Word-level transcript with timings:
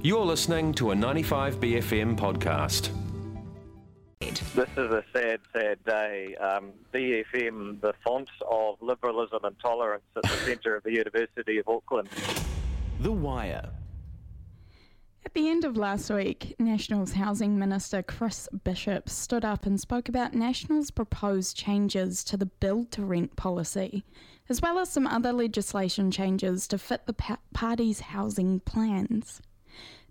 You're 0.00 0.24
listening 0.24 0.74
to 0.74 0.92
a 0.92 0.94
95BFM 0.94 2.16
podcast. 2.16 2.90
This 4.20 4.68
is 4.76 4.92
a 4.92 5.02
sad, 5.12 5.40
sad 5.52 5.84
day. 5.84 6.36
Um, 6.36 6.70
BFM, 6.94 7.80
the 7.80 7.92
font 8.04 8.28
of 8.48 8.80
liberalism 8.80 9.40
and 9.42 9.58
tolerance 9.58 10.04
at 10.14 10.22
the 10.22 10.36
centre 10.46 10.76
of 10.76 10.84
the 10.84 10.92
University 10.92 11.58
of 11.58 11.66
Auckland. 11.66 12.08
The 13.00 13.10
Wire. 13.10 13.70
At 15.26 15.34
the 15.34 15.48
end 15.48 15.64
of 15.64 15.76
last 15.76 16.10
week, 16.10 16.54
Nationals 16.60 17.14
Housing 17.14 17.58
Minister 17.58 18.00
Chris 18.00 18.48
Bishop 18.62 19.08
stood 19.08 19.44
up 19.44 19.66
and 19.66 19.80
spoke 19.80 20.08
about 20.08 20.32
Nationals' 20.32 20.92
proposed 20.92 21.56
changes 21.56 22.22
to 22.22 22.36
the 22.36 22.46
build 22.46 22.92
to 22.92 23.04
rent 23.04 23.34
policy, 23.34 24.04
as 24.48 24.62
well 24.62 24.78
as 24.78 24.90
some 24.90 25.08
other 25.08 25.32
legislation 25.32 26.12
changes 26.12 26.68
to 26.68 26.78
fit 26.78 27.06
the 27.06 27.14
pa- 27.14 27.38
party's 27.52 27.98
housing 27.98 28.60
plans. 28.60 29.42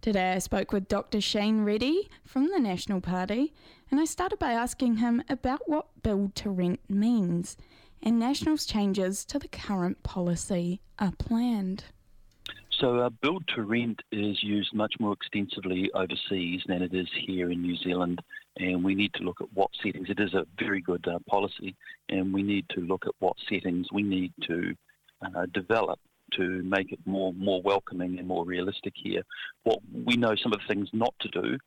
Today 0.02 0.34
I 0.34 0.40
spoke 0.40 0.72
with 0.72 0.88
Dr. 0.88 1.22
Shane 1.22 1.66
Reti 1.66 2.08
from 2.24 2.48
the 2.48 2.60
National 2.60 3.02
Party, 3.02 3.54
and 3.90 4.00
I 4.00 4.06
started 4.06 4.40
by 4.40 4.52
asking 4.52 4.98
him 4.98 5.24
about 5.30 5.68
what 5.68 5.88
build 6.04 6.36
to 6.36 6.50
rent 6.50 6.80
means 6.90 7.58
and 8.02 8.20
National's 8.20 8.66
changes 8.66 9.26
to 9.26 9.40
the 9.40 9.48
current 9.48 10.04
policy 10.04 10.82
are 11.00 11.12
planned. 11.18 11.86
So, 12.80 13.00
uh, 13.00 13.10
build 13.10 13.44
to 13.56 13.64
rent 13.64 14.02
is 14.12 14.44
used 14.44 14.74
much 14.74 14.94
more 15.00 15.14
extensively 15.14 15.90
overseas 15.96 16.62
than 16.68 16.84
it 16.84 16.94
is 16.94 17.08
here 17.26 17.50
in 17.50 17.62
New 17.62 17.76
Zealand, 17.76 18.22
and 18.58 18.84
we 18.84 18.94
need 18.94 19.14
to 19.16 19.24
look 19.24 19.42
at 19.42 19.52
what 19.54 19.72
settings. 19.84 20.10
It 20.10 20.20
is 20.20 20.36
a 20.36 20.46
very 20.60 20.82
good 20.82 21.08
uh, 21.08 21.18
policy, 21.28 21.76
and 22.10 22.32
we 22.32 22.44
need 22.44 22.66
to 22.76 22.82
look 22.82 23.08
at 23.08 23.14
what 23.18 23.36
settings 23.50 23.88
we 23.92 24.04
need 24.04 24.32
to 24.44 24.76
uh, 25.24 25.48
develop 25.54 26.00
to 26.34 26.62
make 26.64 26.92
it 26.92 27.00
more 27.06 27.34
more 27.34 27.62
welcoming 27.62 28.20
and 28.20 28.28
more 28.28 28.46
realistic 28.46 28.94
here. 28.96 29.24
What 29.64 29.80
we 30.06 30.18
know 30.18 30.36
some 30.36 30.54
of 30.54 30.60
the 30.60 30.74
things 30.74 30.90
not 30.94 31.14
to 31.22 31.30
do. 31.30 31.58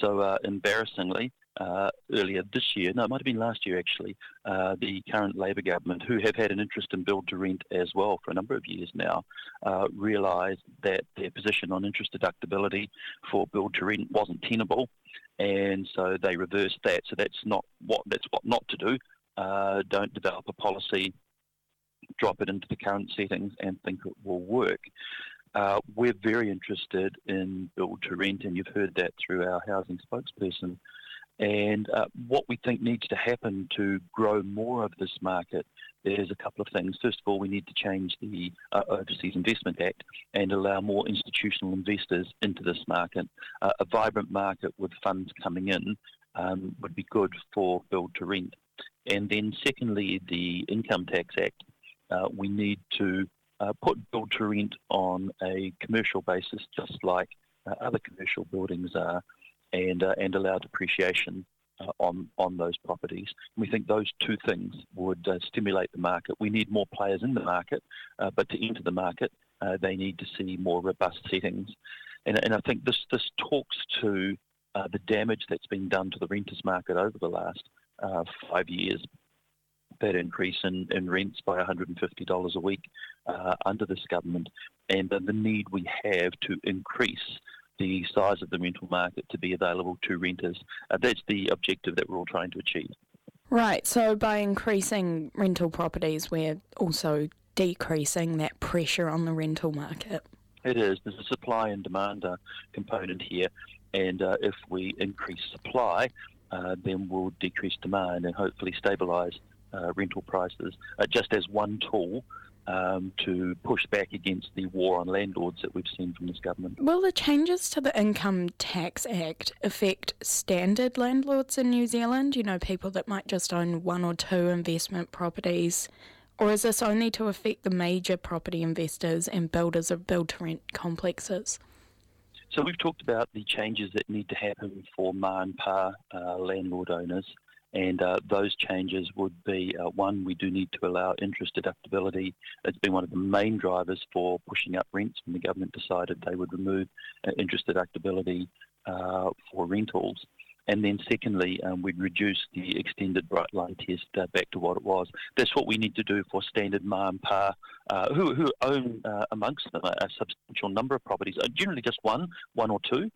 So, 0.00 0.18
uh, 0.18 0.38
embarrassingly, 0.42 1.32
uh, 1.60 1.90
earlier 2.12 2.42
this 2.52 2.74
year, 2.74 2.92
no, 2.94 3.04
it 3.04 3.10
might 3.10 3.20
have 3.20 3.24
been 3.24 3.38
last 3.38 3.64
year 3.64 3.78
actually, 3.78 4.16
uh, 4.44 4.74
the 4.80 5.02
current 5.10 5.36
Labour 5.36 5.62
government, 5.62 6.02
who 6.02 6.18
have 6.18 6.34
had 6.34 6.50
an 6.50 6.58
interest 6.58 6.88
in 6.92 7.04
build 7.04 7.28
to 7.28 7.36
rent 7.36 7.62
as 7.70 7.92
well 7.94 8.18
for 8.24 8.32
a 8.32 8.34
number 8.34 8.56
of 8.56 8.66
years 8.66 8.90
now, 8.94 9.22
uh, 9.62 9.86
realised 9.96 10.62
that 10.82 11.02
their 11.16 11.30
position 11.30 11.70
on 11.70 11.84
interest 11.84 12.12
deductibility 12.12 12.88
for 13.30 13.46
build 13.52 13.74
to 13.74 13.84
rent 13.84 14.10
wasn't 14.10 14.42
tenable, 14.42 14.88
and 15.38 15.88
so 15.94 16.16
they 16.20 16.36
reversed 16.36 16.78
that. 16.84 17.02
So 17.06 17.14
that's 17.16 17.38
not 17.44 17.64
what 17.86 18.02
that's 18.06 18.26
what 18.30 18.44
not 18.44 18.66
to 18.68 18.76
do. 18.76 18.98
Uh, 19.36 19.82
don't 19.88 20.12
develop 20.14 20.44
a 20.48 20.52
policy, 20.54 21.12
drop 22.18 22.40
it 22.40 22.48
into 22.48 22.66
the 22.68 22.76
current 22.76 23.10
settings, 23.16 23.52
and 23.60 23.80
think 23.82 24.00
it 24.04 24.12
will 24.22 24.40
work. 24.40 24.80
Uh, 25.54 25.78
we're 25.94 26.14
very 26.22 26.50
interested 26.50 27.14
in 27.26 27.70
build 27.76 28.02
to 28.02 28.16
rent, 28.16 28.42
and 28.44 28.56
you've 28.56 28.74
heard 28.74 28.92
that 28.96 29.12
through 29.24 29.44
our 29.44 29.62
housing 29.66 29.98
spokesperson. 30.12 30.76
And 31.38 31.88
uh, 31.90 32.06
what 32.28 32.44
we 32.48 32.58
think 32.64 32.80
needs 32.80 33.06
to 33.08 33.16
happen 33.16 33.68
to 33.76 34.00
grow 34.12 34.42
more 34.42 34.84
of 34.84 34.92
this 34.98 35.10
market 35.20 35.66
is 36.04 36.30
a 36.30 36.42
couple 36.42 36.62
of 36.62 36.68
things. 36.72 36.96
First 37.00 37.20
of 37.24 37.30
all, 37.30 37.38
we 37.38 37.48
need 37.48 37.66
to 37.66 37.74
change 37.74 38.14
the 38.20 38.52
uh, 38.72 38.82
Overseas 38.88 39.34
Investment 39.34 39.80
Act 39.80 40.04
and 40.34 40.52
allow 40.52 40.80
more 40.80 41.08
institutional 41.08 41.72
investors 41.72 42.26
into 42.42 42.62
this 42.62 42.78
market. 42.86 43.28
Uh, 43.62 43.70
a 43.80 43.84
vibrant 43.84 44.30
market 44.30 44.72
with 44.78 44.92
funds 45.02 45.32
coming 45.42 45.68
in 45.68 45.96
um, 46.34 46.74
would 46.80 46.94
be 46.94 47.06
good 47.10 47.32
for 47.52 47.82
build 47.90 48.12
to 48.16 48.26
rent. 48.26 48.54
And 49.06 49.28
then, 49.28 49.52
secondly, 49.64 50.20
the 50.28 50.64
Income 50.68 51.06
Tax 51.06 51.34
Act. 51.38 51.62
Uh, 52.10 52.28
we 52.34 52.48
need 52.48 52.80
to 52.98 53.26
uh, 53.60 53.72
put 53.82 53.98
build 54.10 54.30
to 54.32 54.44
rent 54.46 54.74
on 54.90 55.30
a 55.42 55.72
commercial 55.80 56.22
basis, 56.22 56.66
just 56.76 56.98
like 57.02 57.28
uh, 57.66 57.74
other 57.80 57.98
commercial 58.00 58.44
buildings 58.46 58.90
are 58.94 59.22
and 59.72 60.02
uh, 60.02 60.14
and 60.18 60.34
allow 60.34 60.58
depreciation 60.58 61.44
uh, 61.80 61.92
on 61.98 62.28
on 62.36 62.56
those 62.56 62.76
properties. 62.78 63.28
And 63.56 63.64
we 63.64 63.70
think 63.70 63.86
those 63.86 64.10
two 64.20 64.36
things 64.46 64.74
would 64.94 65.26
stimulate 65.46 65.90
the 65.92 65.98
market. 65.98 66.36
We 66.40 66.50
need 66.50 66.70
more 66.70 66.86
players 66.94 67.22
in 67.22 67.34
the 67.34 67.40
market, 67.42 67.82
but 68.18 68.48
to 68.50 68.66
enter 68.66 68.82
the 68.82 68.90
market, 68.90 69.32
they 69.80 69.96
need 69.96 70.18
to 70.18 70.26
see 70.36 70.56
more 70.56 70.82
robust 70.82 71.20
settings. 71.30 71.70
And, 72.26 72.42
and 72.44 72.54
I 72.54 72.60
think 72.66 72.84
this 72.84 73.06
this 73.10 73.30
talks 73.38 73.76
to 74.00 74.36
the 74.74 74.98
damage 75.06 75.44
that's 75.48 75.66
been 75.68 75.88
done 75.88 76.10
to 76.10 76.18
the 76.18 76.26
renters 76.26 76.60
market 76.64 76.96
over 76.96 77.18
the 77.20 77.28
last 77.28 77.62
five 78.50 78.68
years. 78.68 79.02
That 80.00 80.16
increase 80.16 80.56
in, 80.64 80.88
in 80.90 81.08
rents 81.08 81.40
by 81.44 81.62
$150 81.62 82.54
a 82.54 82.60
week 82.60 82.82
under 83.64 83.86
this 83.86 84.04
government, 84.08 84.48
and 84.88 85.08
the 85.08 85.32
need 85.32 85.66
we 85.70 85.84
have 86.04 86.32
to 86.42 86.56
increase 86.64 87.38
the 87.78 88.04
size 88.14 88.42
of 88.42 88.50
the 88.50 88.58
rental 88.58 88.88
market 88.90 89.24
to 89.30 89.38
be 89.38 89.52
available 89.52 89.98
to 90.02 90.18
renters. 90.18 90.58
Uh, 90.90 90.98
that's 91.00 91.22
the 91.28 91.48
objective 91.48 91.96
that 91.96 92.08
we're 92.08 92.16
all 92.16 92.26
trying 92.26 92.50
to 92.50 92.58
achieve. 92.58 92.90
Right, 93.50 93.86
so 93.86 94.16
by 94.16 94.38
increasing 94.38 95.30
rental 95.34 95.70
properties, 95.70 96.30
we're 96.30 96.60
also 96.76 97.28
decreasing 97.54 98.38
that 98.38 98.58
pressure 98.60 99.08
on 99.08 99.24
the 99.24 99.32
rental 99.32 99.72
market. 99.72 100.24
It 100.64 100.76
is. 100.76 100.98
There's 101.04 101.18
a 101.18 101.24
supply 101.24 101.68
and 101.68 101.82
demand 101.82 102.24
uh, 102.24 102.36
component 102.72 103.22
here, 103.22 103.48
and 103.92 104.22
uh, 104.22 104.36
if 104.40 104.54
we 104.70 104.94
increase 104.98 105.40
supply, 105.52 106.08
uh, 106.50 106.76
then 106.82 107.08
we'll 107.08 107.32
decrease 107.38 107.76
demand 107.82 108.24
and 108.24 108.34
hopefully 108.34 108.74
stabilise 108.82 109.38
uh, 109.74 109.92
rental 109.94 110.22
prices. 110.22 110.74
Uh, 110.98 111.06
just 111.06 111.32
as 111.32 111.48
one 111.48 111.80
tool 111.90 112.24
um, 112.66 113.12
to 113.24 113.54
push 113.62 113.86
back 113.86 114.12
against 114.12 114.48
the 114.54 114.66
war 114.66 115.00
on 115.00 115.06
landlords 115.06 115.60
that 115.62 115.74
we've 115.74 115.84
seen 115.96 116.14
from 116.14 116.26
this 116.26 116.38
government. 116.38 116.80
Will 116.80 117.00
the 117.00 117.12
changes 117.12 117.68
to 117.70 117.80
the 117.80 117.98
Income 117.98 118.50
Tax 118.58 119.06
Act 119.10 119.52
affect 119.62 120.14
standard 120.22 120.96
landlords 120.96 121.58
in 121.58 121.70
New 121.70 121.86
Zealand? 121.86 122.36
You 122.36 122.42
know, 122.42 122.58
people 122.58 122.90
that 122.92 123.08
might 123.08 123.26
just 123.26 123.52
own 123.52 123.82
one 123.82 124.04
or 124.04 124.14
two 124.14 124.48
investment 124.48 125.10
properties. 125.10 125.88
Or 126.38 126.50
is 126.50 126.62
this 126.62 126.82
only 126.82 127.10
to 127.12 127.28
affect 127.28 127.62
the 127.62 127.70
major 127.70 128.16
property 128.16 128.62
investors 128.62 129.28
and 129.28 129.52
builders 129.52 129.90
of 129.90 130.06
build 130.06 130.30
to 130.30 130.44
rent 130.44 130.72
complexes? 130.72 131.58
So 132.50 132.62
we've 132.62 132.78
talked 132.78 133.02
about 133.02 133.28
the 133.34 133.44
changes 133.44 133.90
that 133.94 134.08
need 134.08 134.28
to 134.28 134.34
happen 134.34 134.84
for 134.96 135.12
ma 135.12 135.42
and 135.42 135.56
pa 135.56 135.92
uh, 136.12 136.38
landlord 136.38 136.90
owners. 136.90 137.26
And 137.74 138.00
uh, 138.02 138.18
those 138.28 138.54
changes 138.54 139.10
would 139.16 139.34
be 139.44 139.74
uh, 139.78 139.90
one, 139.90 140.24
we 140.24 140.34
do 140.34 140.48
need 140.50 140.68
to 140.72 140.86
allow 140.86 141.14
interest 141.20 141.56
deductibility. 141.56 142.32
It's 142.64 142.78
been 142.78 142.92
one 142.92 143.02
of 143.02 143.10
the 143.10 143.16
main 143.16 143.58
drivers 143.58 144.00
for 144.12 144.38
pushing 144.48 144.76
up 144.76 144.86
rents 144.92 145.20
when 145.26 145.34
the 145.34 145.40
government 145.40 145.72
decided 145.72 146.22
they 146.24 146.36
would 146.36 146.52
remove 146.52 146.88
uh, 147.26 147.32
interest 147.36 147.66
deductibility 147.66 148.46
uh, 148.86 149.30
for 149.50 149.66
rentals. 149.66 150.24
And 150.66 150.82
then, 150.82 150.98
secondly, 151.10 151.60
um, 151.64 151.82
we'd 151.82 151.98
reduce 151.98 152.38
the 152.54 152.78
extended 152.78 153.28
bright 153.28 153.52
line 153.52 153.76
test 153.86 154.06
uh, 154.18 154.26
back 154.32 154.50
to 154.52 154.58
what 154.58 154.78
it 154.78 154.82
was. 154.82 155.08
That's 155.36 155.54
what 155.54 155.66
we 155.66 155.76
need 155.76 155.94
to 155.96 156.02
do 156.04 156.22
for 156.30 156.42
standard 156.42 156.84
ma 156.84 157.08
and 157.08 157.20
pa, 157.20 157.52
uh, 157.90 158.14
who, 158.14 158.34
who 158.34 158.50
own 158.62 159.02
amongst 159.32 159.70
them 159.72 159.82
a, 159.84 159.88
a, 159.88 160.08
substantial 160.16 160.70
number 160.70 160.94
of 160.94 161.04
properties, 161.04 161.36
generally 161.52 161.82
just 161.82 161.98
one, 162.02 162.28
one 162.54 162.70
or 162.70 162.80
two 162.90 163.10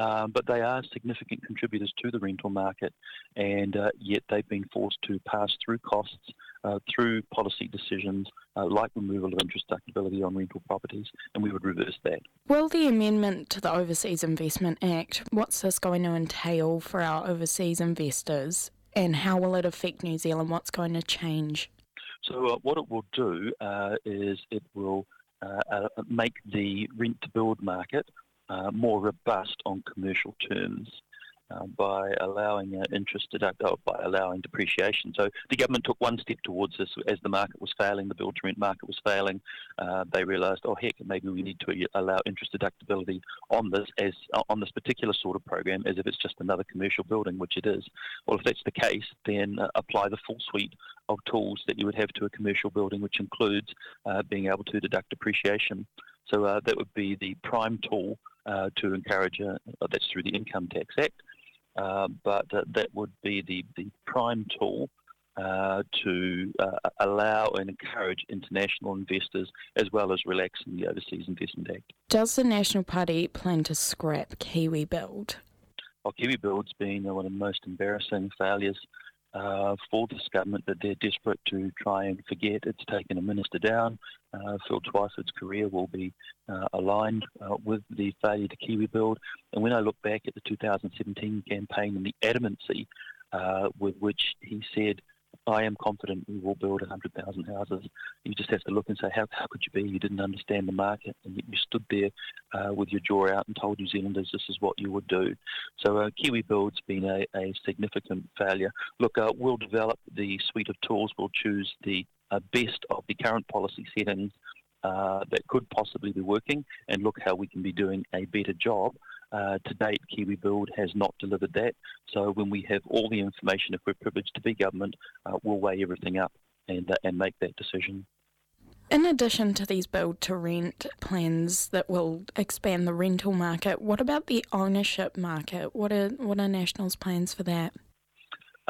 um, 0.00 0.30
but 0.30 0.46
they 0.46 0.62
are 0.62 0.82
significant 0.92 1.44
contributors 1.44 1.92
to 2.02 2.10
the 2.10 2.18
rental 2.18 2.48
market, 2.48 2.94
and 3.36 3.76
uh, 3.76 3.90
yet 3.98 4.22
they've 4.30 4.48
been 4.48 4.64
forced 4.72 4.96
to 5.02 5.20
pass 5.26 5.54
through 5.62 5.78
costs 5.78 6.16
uh, 6.64 6.78
through 6.92 7.20
policy 7.34 7.68
decisions 7.68 8.26
uh, 8.56 8.64
like 8.64 8.90
removal 8.94 9.32
of 9.32 9.38
interest 9.42 9.66
deductibility 9.70 10.24
on 10.24 10.34
rental 10.34 10.62
properties, 10.66 11.06
and 11.34 11.44
we 11.44 11.52
would 11.52 11.64
reverse 11.64 11.98
that. 12.04 12.20
Will 12.48 12.68
the 12.68 12.88
amendment 12.88 13.50
to 13.50 13.60
the 13.60 13.70
Overseas 13.70 14.24
Investment 14.24 14.78
Act, 14.82 15.22
what's 15.32 15.60
this 15.60 15.78
going 15.78 16.02
to 16.04 16.10
entail 16.10 16.80
for 16.80 17.02
our 17.02 17.28
overseas 17.28 17.78
investors, 17.78 18.70
and 18.94 19.16
how 19.16 19.38
will 19.38 19.54
it 19.54 19.66
affect 19.66 20.02
New 20.02 20.16
Zealand? 20.16 20.48
What's 20.48 20.70
going 20.70 20.94
to 20.94 21.02
change? 21.02 21.70
So, 22.24 22.46
uh, 22.46 22.56
what 22.62 22.78
it 22.78 22.88
will 22.88 23.04
do 23.12 23.52
uh, 23.60 23.96
is 24.06 24.38
it 24.50 24.62
will 24.74 25.06
uh, 25.42 25.88
make 26.08 26.34
the 26.50 26.88
rent 26.96 27.20
to 27.22 27.28
build 27.30 27.62
market 27.62 28.06
uh, 28.50 28.70
more 28.72 29.00
robust 29.00 29.56
on 29.64 29.82
commercial 29.94 30.34
terms. 30.50 30.88
Uh, 31.52 31.66
by 31.76 32.12
allowing 32.20 32.76
uh, 32.76 32.84
interest 32.94 33.26
deduct, 33.32 33.60
oh, 33.64 33.76
by 33.84 33.98
allowing 34.04 34.40
depreciation. 34.40 35.12
So 35.18 35.28
the 35.48 35.56
government 35.56 35.82
took 35.84 35.96
one 36.00 36.16
step 36.20 36.36
towards 36.44 36.78
this 36.78 36.88
as 37.08 37.18
the 37.24 37.28
market 37.28 37.60
was 37.60 37.74
failing, 37.76 38.06
the 38.06 38.14
build 38.14 38.36
to 38.36 38.42
rent 38.44 38.56
market 38.56 38.86
was 38.86 39.00
failing. 39.04 39.40
Uh, 39.76 40.04
they 40.12 40.22
realised, 40.22 40.60
oh 40.64 40.76
heck, 40.80 40.94
maybe 41.04 41.28
we 41.28 41.42
need 41.42 41.58
to 41.66 41.88
allow 41.96 42.18
interest 42.24 42.56
deductibility 42.56 43.20
on 43.50 43.68
this 43.68 43.88
as 43.98 44.12
uh, 44.32 44.42
on 44.48 44.60
this 44.60 44.70
particular 44.70 45.12
sort 45.12 45.34
of 45.34 45.44
program, 45.44 45.82
as 45.86 45.98
if 45.98 46.06
it's 46.06 46.18
just 46.18 46.36
another 46.38 46.62
commercial 46.70 47.02
building, 47.02 47.36
which 47.36 47.56
it 47.56 47.66
is. 47.66 47.84
Well, 48.28 48.38
if 48.38 48.44
that's 48.44 48.62
the 48.64 48.70
case, 48.70 49.06
then 49.26 49.58
uh, 49.58 49.66
apply 49.74 50.08
the 50.08 50.18
full 50.24 50.38
suite 50.50 50.74
of 51.08 51.18
tools 51.28 51.60
that 51.66 51.80
you 51.80 51.84
would 51.84 51.96
have 51.96 52.10
to 52.10 52.26
a 52.26 52.30
commercial 52.30 52.70
building, 52.70 53.00
which 53.00 53.18
includes 53.18 53.66
uh, 54.06 54.22
being 54.22 54.46
able 54.46 54.62
to 54.66 54.78
deduct 54.78 55.10
depreciation. 55.10 55.84
So 56.32 56.60
that 56.64 56.76
would 56.76 56.94
be 56.94 57.16
the 57.20 57.34
prime 57.42 57.80
tool 57.90 58.16
uh, 58.50 58.70
to 58.76 58.94
encourage, 58.94 59.40
a, 59.40 59.52
uh, 59.52 59.86
that's 59.90 60.06
through 60.12 60.24
the 60.24 60.30
Income 60.30 60.68
Tax 60.72 60.94
Act, 60.98 61.22
uh, 61.76 62.08
but 62.24 62.46
uh, 62.52 62.62
that 62.72 62.88
would 62.94 63.12
be 63.22 63.42
the, 63.46 63.64
the 63.76 63.88
prime 64.06 64.46
tool 64.58 64.88
uh, 65.36 65.82
to 66.04 66.52
uh, 66.58 66.90
allow 67.00 67.46
and 67.58 67.70
encourage 67.70 68.18
international 68.28 68.94
investors 68.94 69.50
as 69.76 69.90
well 69.92 70.12
as 70.12 70.20
relaxing 70.26 70.76
the 70.76 70.86
Overseas 70.86 71.24
Investment 71.28 71.70
Act. 71.70 71.92
Does 72.08 72.36
the 72.36 72.44
National 72.44 72.82
Party 72.82 73.28
plan 73.28 73.62
to 73.64 73.74
scrap 73.74 74.38
Kiwi 74.38 74.84
Build? 74.84 75.36
Well, 76.04 76.12
Kiwi 76.12 76.36
Build's 76.36 76.72
been 76.78 77.04
one 77.04 77.26
of 77.26 77.32
the 77.32 77.38
most 77.38 77.60
embarrassing 77.66 78.30
failures 78.38 78.78
uh, 79.34 79.76
for 79.90 80.06
this 80.08 80.26
government 80.32 80.64
that 80.66 80.78
they're 80.82 80.94
desperate 80.96 81.40
to 81.46 81.70
try 81.80 82.06
and 82.06 82.20
forget. 82.28 82.62
It's 82.66 82.84
taken 82.86 83.18
a 83.18 83.22
minister 83.22 83.58
down. 83.58 83.98
Uh, 84.32 84.58
Phil 84.66 84.80
Twyford's 84.80 85.32
career 85.38 85.68
will 85.68 85.86
be 85.88 86.12
uh, 86.48 86.66
aligned 86.72 87.24
uh, 87.40 87.56
with 87.64 87.82
the 87.90 88.14
failure 88.22 88.48
to 88.48 88.56
Kiwi 88.56 88.86
Build. 88.86 89.18
And 89.52 89.62
when 89.62 89.72
I 89.72 89.80
look 89.80 89.96
back 90.02 90.22
at 90.26 90.34
the 90.34 90.40
2017 90.46 91.44
campaign 91.48 91.96
and 91.96 92.04
the 92.04 92.14
adamancy 92.22 92.86
uh, 93.32 93.68
with 93.78 93.96
which 93.98 94.34
he 94.40 94.62
said 94.74 95.00
I 95.46 95.64
am 95.64 95.76
confident 95.82 96.24
we 96.28 96.38
will 96.38 96.54
build 96.54 96.82
100,000 96.82 97.44
houses. 97.44 97.86
You 98.24 98.34
just 98.34 98.50
have 98.50 98.60
to 98.62 98.70
look 98.72 98.88
and 98.88 98.98
say, 99.00 99.08
how, 99.14 99.26
how 99.30 99.46
could 99.50 99.62
you 99.66 99.72
be? 99.72 99.88
You 99.88 99.98
didn't 99.98 100.20
understand 100.20 100.68
the 100.68 100.72
market, 100.72 101.16
and 101.24 101.34
you 101.34 101.42
stood 101.58 101.84
there 101.90 102.10
uh, 102.52 102.72
with 102.72 102.90
your 102.90 103.00
jaw 103.00 103.28
out 103.28 103.46
and 103.46 103.56
told 103.60 103.78
New 103.78 103.88
Zealanders 103.88 104.30
this 104.32 104.42
is 104.48 104.56
what 104.60 104.78
you 104.78 104.90
would 104.92 105.06
do. 105.08 105.34
So 105.84 105.98
uh, 105.98 106.10
Kiwi 106.22 106.42
Build's 106.42 106.80
been 106.86 107.04
a, 107.04 107.24
a 107.36 107.52
significant 107.64 108.28
failure. 108.38 108.72
Look, 108.98 109.18
uh, 109.18 109.32
we'll 109.36 109.56
develop 109.56 109.98
the 110.14 110.38
suite 110.50 110.68
of 110.68 110.76
tools. 110.86 111.12
We'll 111.18 111.30
choose 111.42 111.72
the 111.84 112.06
uh, 112.30 112.40
best 112.52 112.84
of 112.90 113.04
the 113.08 113.14
current 113.14 113.46
policy 113.48 113.86
settings 113.98 114.32
uh, 114.82 115.20
that 115.30 115.46
could 115.48 115.68
possibly 115.70 116.12
be 116.12 116.20
working 116.20 116.64
and 116.88 117.02
look 117.02 117.16
how 117.24 117.34
we 117.34 117.46
can 117.46 117.62
be 117.62 117.72
doing 117.72 118.04
a 118.14 118.24
better 118.26 118.52
job 118.52 118.94
uh, 119.32 119.58
to 119.64 119.74
date, 119.74 120.00
Kiwi 120.14 120.36
Build 120.36 120.70
has 120.76 120.90
not 120.94 121.14
delivered 121.20 121.52
that. 121.54 121.74
So 122.12 122.32
when 122.32 122.50
we 122.50 122.66
have 122.68 122.82
all 122.88 123.08
the 123.08 123.20
information, 123.20 123.74
if 123.74 123.80
we're 123.86 123.94
privileged 123.94 124.32
to 124.34 124.40
be 124.40 124.54
government, 124.54 124.94
uh, 125.26 125.38
we'll 125.42 125.58
weigh 125.58 125.82
everything 125.82 126.18
up 126.18 126.32
and, 126.68 126.90
uh, 126.90 126.94
and 127.04 127.16
make 127.16 127.34
that 127.40 127.54
decision. 127.56 128.06
In 128.90 129.06
addition 129.06 129.54
to 129.54 129.64
these 129.64 129.86
build 129.86 130.20
to 130.22 130.34
rent 130.34 130.84
plans 131.00 131.68
that 131.68 131.88
will 131.88 132.24
expand 132.34 132.88
the 132.88 132.92
rental 132.92 133.32
market, 133.32 133.80
what 133.80 134.00
about 134.00 134.26
the 134.26 134.44
ownership 134.52 135.16
market? 135.16 135.76
What 135.76 135.92
are 135.92 136.08
what 136.08 136.40
are 136.40 136.48
National's 136.48 136.96
plans 136.96 137.32
for 137.32 137.44
that? 137.44 137.72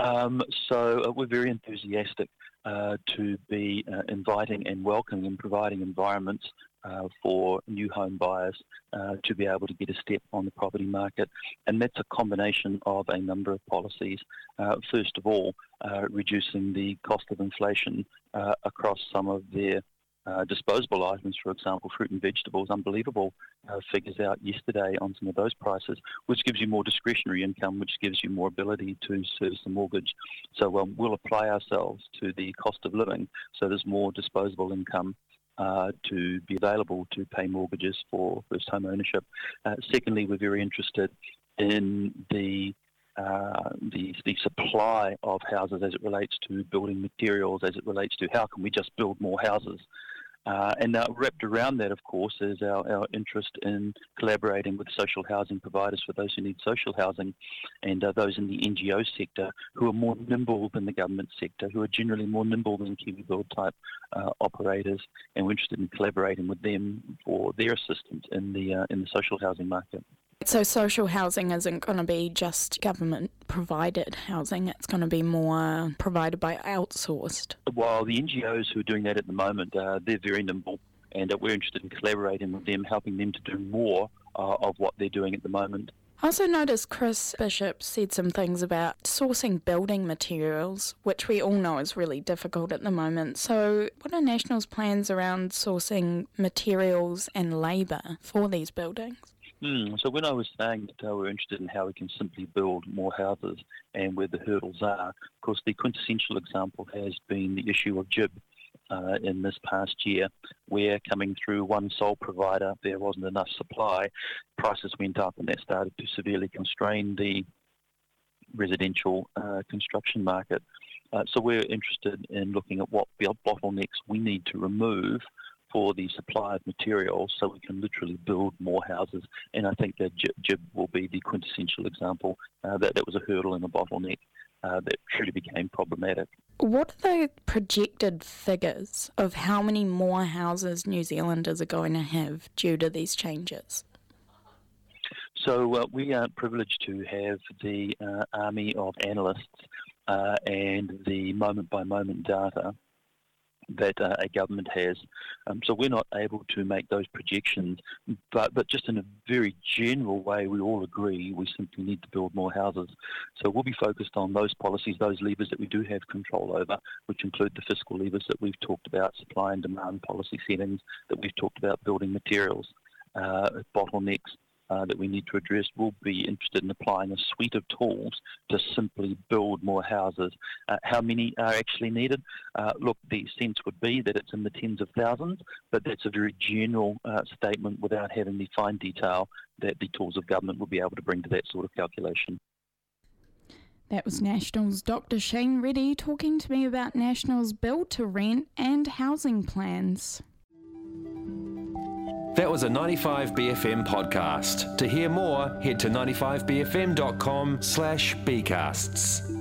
Um, 0.01 0.43
so 0.69 1.03
uh, 1.03 1.13
we're 1.13 1.27
very 1.27 1.51
enthusiastic 1.51 2.31
uh, 2.65 2.97
to 3.17 3.37
be 3.51 3.85
uh, 3.93 4.03
inviting 4.09 4.67
and 4.67 4.83
welcoming 4.83 5.27
and 5.27 5.39
providing 5.39 5.83
environments 5.83 6.45
uh, 6.85 7.09
for 7.23 7.61
new 7.69 7.91
home 7.91 8.17
buyers 8.17 8.57
uh, 8.95 9.17
to 9.25 9.35
be 9.35 9.47
able 9.47 9.67
to 9.67 9.75
get 9.75 9.91
a 9.91 9.95
step 10.01 10.23
on 10.33 10.47
the 10.47 10.51
property 10.53 10.85
market. 10.85 11.29
And 11.67 11.83
that's 11.83 11.99
a 11.99 12.05
combination 12.11 12.81
of 12.87 13.11
a 13.11 13.19
number 13.19 13.53
of 13.53 13.61
policies. 13.67 14.19
Uh, 14.59 14.77
first 14.91 15.19
of 15.19 15.27
all, 15.27 15.55
reducing 16.09 16.73
the 16.73 16.97
cost 17.07 17.25
of 17.31 17.41
inflation 17.41 18.07
across 18.65 18.99
some 19.13 19.29
of 19.29 19.43
their 19.53 19.83
uh, 20.27 20.45
disposable 20.45 21.07
items, 21.07 21.37
for 21.43 21.51
example, 21.51 21.91
fruit 21.97 22.11
and 22.11 22.21
vegetables, 22.21 22.71
unbelievable 22.71 23.33
figures 23.93 24.19
out 24.21 24.39
yesterday 24.43 24.97
on 25.01 25.15
some 25.19 25.29
of 25.29 25.35
those 25.35 25.55
prices, 25.55 25.99
which 26.27 26.43
gives 26.45 26.61
you 26.61 26.67
more 26.67 26.85
discretionary 26.85 27.43
income, 27.43 27.79
which 27.79 27.93
gives 28.03 28.23
you 28.23 28.31
more 28.31 28.49
ability 28.49 28.97
to 29.07 29.23
service 29.39 29.61
the 29.65 29.71
mortgage. 29.71 30.15
So 30.57 30.79
um, 30.79 30.95
we'll 30.97 31.15
apply 31.15 31.49
ourselves 31.49 32.03
to 32.21 32.33
the 32.37 32.53
cost 32.55 32.79
of 32.85 32.95
living, 32.95 33.29
so 33.59 33.69
there's 33.69 33.87
more 33.87 34.13
disposable 34.13 34.73
income 34.73 35.15
uh, 35.59 35.93
to 36.09 36.41
be 36.43 36.57
available 36.57 37.07
to 37.13 37.25
pay 37.27 37.47
mortgages 37.47 37.97
for 38.11 38.43
first 38.51 38.69
home 38.71 38.87
ownership. 38.87 39.25
Uh, 39.65 39.75
secondly, 39.93 40.27
we're 40.27 40.39
very 40.39 40.63
interested 40.63 41.11
in 41.59 42.13
the 42.31 42.75
uh, 43.17 43.71
the, 43.93 44.15
the 44.25 44.37
supply 44.43 45.15
of 45.23 45.41
houses 45.51 45.83
as 45.83 45.93
it 45.93 46.03
relates 46.03 46.39
to 46.49 46.65
building 46.65 47.03
materials, 47.03 47.61
as 47.63 47.77
it 47.77 47.85
relates 47.87 48.17
to 48.17 48.27
how 48.33 48.47
can 48.47 48.63
we 48.63 48.71
just 48.71 48.91
build 48.97 49.21
more 49.21 49.39
houses. 49.43 49.81
Uh, 50.47 50.75
and 50.81 50.93
now 50.93 51.07
wrapped 51.17 51.45
around 51.45 51.77
that, 51.77 51.93
of 51.93 52.03
course, 52.03 52.35
is 52.41 52.63
our, 52.63 52.91
our 52.91 53.07
interest 53.13 53.51
in 53.63 53.93
collaborating 54.19 54.77
with 54.77 54.89
social 54.99 55.23
housing 55.29 55.61
providers 55.61 56.03
for 56.07 56.15
those 56.15 56.33
who 56.35 56.43
need 56.43 56.57
social 56.65 56.95
housing 56.97 57.35
and 57.83 58.03
uh, 58.03 58.13
those 58.17 58.39
in 58.39 58.47
the 58.47 58.59
NGO 58.59 59.05
sector 59.19 59.51
who 59.75 59.89
are 59.89 59.93
more 59.93 60.17
nimble 60.29 60.71
than 60.73 60.87
the 60.87 60.93
government 60.93 61.29
sector, 61.39 61.69
who 61.73 61.83
are 61.83 61.89
generally 61.89 62.27
more 62.27 62.47
nimble 62.47 62.79
than 62.79 62.97
Kiwi 62.97 63.23
Build 63.23 63.47
type 63.55 63.75
uh, 64.15 64.31
operators. 64.41 65.01
And 65.37 65.45
we're 65.45 65.53
interested 65.53 65.79
in 65.79 65.89
collaborating 65.89 66.49
with 66.49 66.63
them 66.63 67.19
for 67.25 67.53
their 67.59 67.75
assistance 67.75 68.25
in 68.33 68.53
the, 68.55 68.75
uh, 68.75 68.87
in 68.89 69.03
the 69.03 69.09
social 69.15 69.39
housing 69.39 69.69
market. 69.69 70.05
So, 70.47 70.63
social 70.63 71.07
housing 71.07 71.51
isn't 71.51 71.81
going 71.81 71.99
to 71.99 72.05
be 72.05 72.31
just 72.31 72.81
government 72.81 73.31
provided 73.47 74.15
housing, 74.15 74.69
it's 74.69 74.87
going 74.87 75.03
to 75.03 75.07
be 75.07 75.23
more 75.23 75.95
provided 75.99 76.41
by 76.41 76.57
outsourced. 76.65 77.57
While 77.75 78.07
the 78.07 78.21
NGOs 78.21 78.73
who 78.73 78.81
are 78.81 78.85
doing 78.85 79.03
that 79.03 79.19
at 79.19 79.27
the 79.27 79.35
moment, 79.35 79.77
uh, 79.77 80.01
they're 80.03 80.19
very 80.19 80.43
nimble, 80.43 80.81
and 81.13 81.31
uh, 81.31 81.37
we're 81.39 81.53
interested 81.53 81.83
in 81.83 81.91
collaborating 81.91 82.53
with 82.53 82.65
them, 82.65 82.85
helping 82.85 83.19
them 83.19 83.33
to 83.33 83.41
do 83.43 83.59
more 83.59 84.09
uh, 84.35 84.55
of 84.63 84.79
what 84.79 84.95
they're 84.97 85.11
doing 85.11 85.35
at 85.35 85.43
the 85.43 85.51
moment. 85.51 85.93
I 86.23 86.27
also 86.27 86.47
noticed 86.47 86.89
Chris 86.89 87.35
Bishop 87.39 87.83
said 87.83 88.11
some 88.11 88.31
things 88.31 88.63
about 88.63 89.03
sourcing 89.05 89.63
building 89.63 90.07
materials, 90.07 90.95
which 91.03 91.29
we 91.29 91.43
all 91.43 91.53
know 91.53 91.79
is 91.79 91.97
really 91.97 92.21
difficult 92.21 92.73
at 92.73 92.83
the 92.83 92.91
moment. 92.91 93.37
So, 93.37 93.91
what 94.01 94.15
are 94.15 94.23
National's 94.23 94.67
plans 94.67 95.11
around 95.11 95.51
sourcing 95.51 96.27
materials 96.39 97.29
and 97.35 97.61
labour 97.61 98.19
for 98.23 98.49
these 98.49 98.71
buildings? 98.71 99.19
Hmm. 99.63 99.95
So 99.99 100.09
when 100.09 100.25
I 100.25 100.33
was 100.33 100.49
saying 100.59 100.89
that 101.03 101.15
we're 101.15 101.29
interested 101.29 101.61
in 101.61 101.69
how 101.69 101.87
we 101.87 101.93
can 101.93 102.09
simply 102.17 102.47
build 102.47 102.85
more 102.87 103.13
houses 103.17 103.59
and 103.95 104.17
where 104.17 104.29
the 104.29 104.39
hurdles 104.39 104.81
are, 104.81 105.09
of 105.09 105.41
course 105.43 105.61
the 105.67 105.75
quintessential 105.75 106.39
example 106.39 106.89
has 106.95 107.15
been 107.29 107.55
the 107.55 107.69
issue 107.69 107.99
of 107.99 108.09
GIB. 108.09 108.31
uh, 108.91 109.19
in 109.23 109.43
this 109.43 109.57
past 109.65 109.95
year, 110.05 110.29
where 110.69 110.99
coming 111.09 111.37
through 111.45 111.65
one 111.65 111.91
sole 111.91 112.17
provider 112.17 112.73
there 112.83 112.99
wasn't 112.99 113.25
enough 113.25 113.49
supply, 113.57 114.09
prices 114.57 114.93
went 114.99 115.19
up 115.19 115.35
and 115.39 115.49
that 115.49 115.61
started 115.61 115.93
to 115.99 116.07
severely 116.17 116.49
constrain 116.49 117.15
the 117.17 117.45
residential 118.57 119.29
uh, 119.37 119.63
construction 119.69 120.25
market. 120.25 120.63
Uh, 121.13 121.25
so 121.33 121.41
we're 121.41 121.65
interested 121.69 122.25
in 122.31 122.53
looking 122.53 122.81
at 122.81 122.91
what 122.91 123.09
bottlenecks 123.21 123.99
we 124.09 124.19
need 124.19 124.45
to 124.47 124.59
remove 124.59 125.21
for 125.73 125.95
the 125.95 126.09
supply 126.15 126.57
of 126.57 126.67
materials 126.67 127.35
so 127.39 127.49
we 127.49 127.61
can 127.61 127.81
literally 127.81 128.19
build 128.25 128.55
more 128.61 128.83
houses. 128.87 129.25
And 129.55 129.67
I 129.67 129.73
think 129.73 129.97
that 129.99 130.13
GIB 130.17 130.61
will 130.75 130.89
be 130.89 131.07
the 131.07 131.21
quintessential 131.21 131.87
example 131.87 132.39
uh, 132.65 132.79
that 132.79 132.95
that 132.95 133.07
was 133.07 133.15
a 133.15 133.21
hurdle 133.27 133.55
and 133.55 133.65
a 133.65 133.69
bottleneck. 133.69 134.19
Uh, 134.63 134.79
that 134.81 134.97
truly 135.11 135.31
became 135.31 135.71
problematic. 135.71 136.29
What 136.59 136.95
are 137.03 137.23
the 137.23 137.31
projected 137.47 138.23
figures 138.23 139.11
of 139.17 139.33
how 139.33 139.63
many 139.63 139.87
more 139.87 140.27
houses 140.27 140.87
New 140.87 141.03
Zealanders 141.03 141.63
are 141.63 141.67
going 141.67 141.95
to 141.95 142.03
have 142.03 142.51
due 142.57 142.77
to 142.77 142.91
these 142.91 143.17
changes? 143.17 143.85
So 145.47 145.75
uh, 145.77 145.87
we 145.91 146.13
are 146.13 146.29
privileged 146.37 146.83
to 146.85 147.03
have 147.05 147.39
the 147.63 147.97
uh, 148.03 148.25
army 148.35 148.75
of 148.75 148.95
analysts 149.07 149.49
uh, 150.07 150.37
and 150.47 151.01
the 151.07 151.33
moment 151.33 151.71
by 151.71 151.85
moment 151.85 152.25
data 152.25 152.75
that 153.77 154.01
uh, 154.01 154.17
a 154.19 154.29
government 154.29 154.69
has. 154.73 154.97
Um, 155.47 155.61
so 155.65 155.75
we're 155.75 155.89
not 155.89 156.07
able 156.15 156.45
to 156.55 156.65
make 156.65 156.89
those 156.89 157.07
projections, 157.09 157.79
but, 158.33 158.53
but 158.55 158.69
just 158.69 158.89
in 158.89 158.99
a 158.99 159.05
very 159.29 159.55
general 159.65 160.23
way, 160.23 160.47
we 160.47 160.61
all 160.61 160.85
agree 160.85 161.33
we 161.33 161.47
simply 161.57 161.85
need 161.85 162.03
to 162.03 162.09
build 162.09 162.35
more 162.35 162.53
houses. 162.53 162.89
So 163.37 163.51
we'll 163.51 163.63
be 163.63 163.75
focused 163.81 164.17
on 164.17 164.33
those 164.33 164.55
policies, 164.55 164.97
those 164.99 165.21
levers 165.21 165.49
that 165.51 165.61
we 165.61 165.67
do 165.67 165.83
have 165.83 166.07
control 166.09 166.57
over, 166.57 166.79
which 167.07 167.25
include 167.25 167.53
the 167.55 167.63
fiscal 167.63 167.99
levers 167.99 168.25
that 168.29 168.41
we've 168.41 168.59
talked 168.61 168.87
about, 168.87 169.17
supply 169.17 169.53
and 169.53 169.63
demand 169.63 170.03
policy 170.03 170.39
settings 170.49 170.81
that 171.09 171.21
we've 171.21 171.35
talked 171.37 171.59
about, 171.59 171.83
building 171.85 172.13
materials, 172.13 172.69
uh, 173.15 173.51
bottlenecks, 173.75 174.37
uh, 174.71 174.85
that 174.85 174.99
we 174.99 175.09
need 175.09 175.27
to 175.27 175.37
address 175.37 175.67
will 175.77 175.95
be 176.03 176.21
interested 176.21 176.63
in 176.63 176.71
applying 176.71 177.13
a 177.13 177.17
suite 177.35 177.55
of 177.55 177.65
tools 177.69 178.13
to 178.51 178.59
simply 178.75 179.17
build 179.29 179.63
more 179.63 179.83
houses. 179.83 180.33
Uh, 180.69 180.77
how 180.85 181.01
many 181.01 181.35
are 181.39 181.53
actually 181.53 181.91
needed? 181.91 182.23
Uh, 182.55 182.73
look, 182.79 182.97
the 183.11 183.27
sense 183.39 183.57
would 183.67 183.79
be 183.81 184.01
that 184.01 184.17
it's 184.17 184.33
in 184.33 184.43
the 184.43 184.51
tens 184.51 184.81
of 184.81 184.89
thousands, 184.97 185.41
but 185.71 185.85
that's 185.85 186.07
a 186.07 186.11
very 186.11 186.35
general 186.39 186.97
uh, 187.05 187.23
statement 187.35 187.81
without 187.81 188.11
having 188.13 188.39
the 188.39 188.49
fine 188.55 188.77
detail 188.77 189.29
that 189.59 189.79
the 189.81 189.89
tools 189.89 190.17
of 190.17 190.27
government 190.27 190.59
will 190.59 190.67
be 190.67 190.81
able 190.81 190.91
to 190.91 191.03
bring 191.03 191.23
to 191.23 191.29
that 191.29 191.47
sort 191.51 191.65
of 191.65 191.75
calculation. 191.75 192.39
That 193.91 194.05
was 194.05 194.23
National's 194.23 194.83
Dr. 194.83 195.19
Shane 195.19 195.61
Reti 195.61 195.97
talking 195.97 196.39
to 196.39 196.53
me 196.53 196.65
about 196.65 196.95
National's 196.95 197.53
build 197.53 197.91
to 197.91 198.07
rent 198.07 198.47
and 198.57 198.87
housing 198.87 199.43
plans. 199.43 200.23
That 202.37 202.51
was 202.51 202.63
a 202.63 202.69
95BFM 202.69 203.87
podcast. 203.87 204.77
To 204.79 204.87
hear 204.87 205.09
more, 205.09 205.49
head 205.61 205.79
to 205.81 205.91
95bfm.com 205.91 207.61
slash 207.61 208.17
bcasts. 208.19 209.40